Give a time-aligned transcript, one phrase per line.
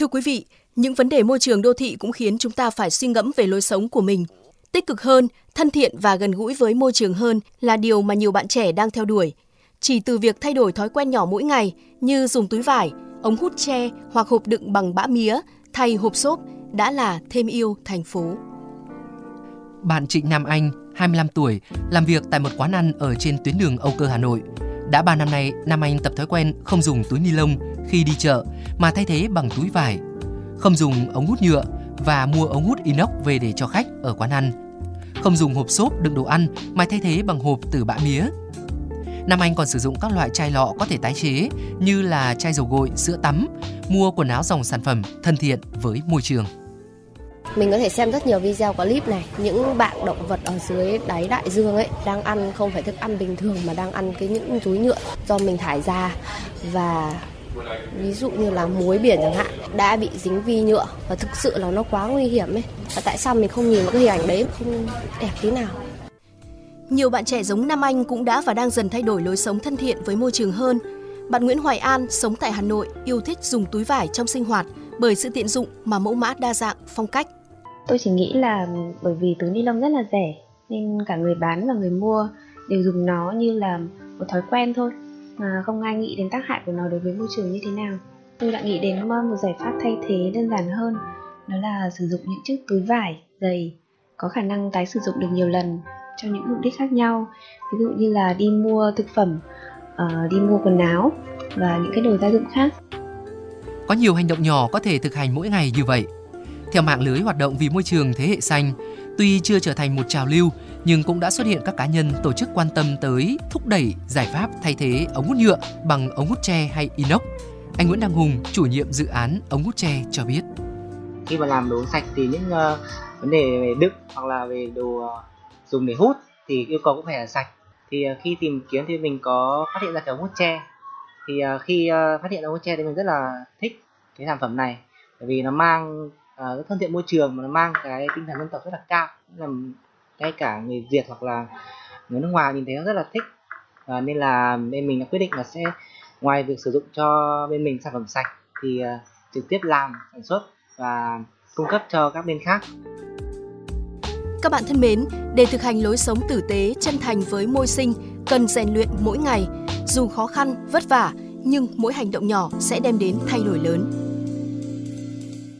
[0.00, 0.44] Thưa quý vị,
[0.76, 3.46] những vấn đề môi trường đô thị cũng khiến chúng ta phải suy ngẫm về
[3.46, 4.24] lối sống của mình.
[4.72, 8.14] Tích cực hơn, thân thiện và gần gũi với môi trường hơn là điều mà
[8.14, 9.32] nhiều bạn trẻ đang theo đuổi.
[9.80, 12.92] Chỉ từ việc thay đổi thói quen nhỏ mỗi ngày như dùng túi vải,
[13.22, 15.40] ống hút tre hoặc hộp đựng bằng bã mía
[15.72, 16.40] thay hộp xốp
[16.72, 18.34] đã là thêm yêu thành phố.
[19.82, 21.60] Bạn Trịnh Nam Anh, 25 tuổi,
[21.90, 24.40] làm việc tại một quán ăn ở trên tuyến đường Âu Cơ Hà Nội.
[24.90, 27.56] Đã 3 năm nay, Nam Anh tập thói quen không dùng túi ni lông
[27.88, 28.44] khi đi chợ
[28.78, 29.98] mà thay thế bằng túi vải,
[30.58, 31.64] không dùng ống hút nhựa
[32.04, 34.52] và mua ống hút inox về để cho khách ở quán ăn.
[35.22, 38.24] Không dùng hộp xốp đựng đồ ăn mà thay thế bằng hộp từ bã mía.
[39.26, 41.48] Nam Anh còn sử dụng các loại chai lọ có thể tái chế
[41.80, 43.46] như là chai dầu gội, sữa tắm,
[43.88, 46.44] mua quần áo dòng sản phẩm thân thiện với môi trường.
[47.56, 50.98] Mình có thể xem rất nhiều video clip này, những bạn động vật ở dưới
[51.06, 54.12] đáy đại dương ấy đang ăn không phải thức ăn bình thường mà đang ăn
[54.18, 54.96] cái những túi nhựa
[55.28, 56.16] do mình thải ra
[56.72, 57.14] và
[57.96, 61.36] ví dụ như là muối biển chẳng hạn đã bị dính vi nhựa và thực
[61.36, 62.64] sự là nó quá nguy hiểm ấy
[62.94, 64.86] và tại sao mình không nhìn cái hình ảnh đấy không
[65.20, 65.68] đẹp tí nào
[66.90, 69.60] nhiều bạn trẻ giống Nam Anh cũng đã và đang dần thay đổi lối sống
[69.60, 70.78] thân thiện với môi trường hơn.
[71.28, 74.44] Bạn Nguyễn Hoài An sống tại Hà Nội yêu thích dùng túi vải trong sinh
[74.44, 74.66] hoạt
[74.98, 77.26] bởi sự tiện dụng mà mẫu mã đa dạng, phong cách.
[77.86, 78.66] Tôi chỉ nghĩ là
[79.02, 80.34] bởi vì túi ni lông rất là rẻ
[80.68, 82.28] nên cả người bán và người mua
[82.68, 83.78] đều dùng nó như là
[84.18, 84.90] một thói quen thôi
[85.36, 87.70] mà không ai nghĩ đến tác hại của nó đối với môi trường như thế
[87.70, 87.98] nào.
[88.38, 90.94] Tôi đã nghĩ đến một giải pháp thay thế đơn giản hơn,
[91.46, 93.74] đó là sử dụng những chiếc túi vải dày
[94.16, 95.78] có khả năng tái sử dụng được nhiều lần
[96.16, 97.26] cho những mục đích khác nhau.
[97.72, 99.40] Ví dụ như là đi mua thực phẩm,
[99.92, 101.12] uh, đi mua quần áo
[101.56, 102.74] và những cái đồ gia dụng khác.
[103.88, 106.06] Có nhiều hành động nhỏ có thể thực hành mỗi ngày như vậy.
[106.72, 108.72] Theo mạng lưới hoạt động vì môi trường thế hệ xanh,
[109.18, 110.50] tuy chưa trở thành một trào lưu
[110.84, 113.94] nhưng cũng đã xuất hiện các cá nhân tổ chức quan tâm tới thúc đẩy
[114.08, 117.20] giải pháp thay thế ống hút nhựa bằng ống hút tre hay inox.
[117.78, 120.42] Anh Nguyễn Đăng Hùng, chủ nhiệm dự án ống hút tre cho biết.
[121.26, 122.78] Khi mà làm đồ sạch thì những uh,
[123.20, 125.10] vấn đề về đựng hoặc là về đồ uh,
[125.68, 127.46] dùng để hút thì yêu cầu cũng phải là sạch.
[127.90, 130.60] Thì uh, khi tìm kiếm thì mình có phát hiện ra cái ống hút tre.
[131.28, 133.84] Thì uh, khi uh, phát hiện ống hút tre thì mình rất là thích
[134.18, 134.78] cái sản phẩm này
[135.20, 136.10] bởi vì nó mang
[136.42, 138.84] uh, thân thiện môi trường mà nó mang cái tinh thần dân tộc rất là
[138.88, 139.08] cao.
[139.36, 139.74] làm
[140.18, 141.46] ngay cả người Việt hoặc là
[142.08, 143.22] người nước ngoài nhìn thấy nó rất là thích
[143.96, 145.60] uh, nên là bên mình đã quyết định là sẽ
[146.20, 148.26] ngoài việc sử dụng cho bên mình sản phẩm sạch
[148.62, 149.00] thì uh,
[149.34, 150.42] trực tiếp làm sản xuất
[150.76, 151.20] và
[151.54, 152.62] cung cấp cho các bên khác
[154.42, 157.66] các bạn thân mến, để thực hành lối sống tử tế, chân thành với môi
[157.66, 157.92] sinh,
[158.26, 159.46] cần rèn luyện mỗi ngày.
[159.86, 161.12] Dù khó khăn, vất vả,
[161.44, 163.90] nhưng mỗi hành động nhỏ sẽ đem đến thay đổi lớn.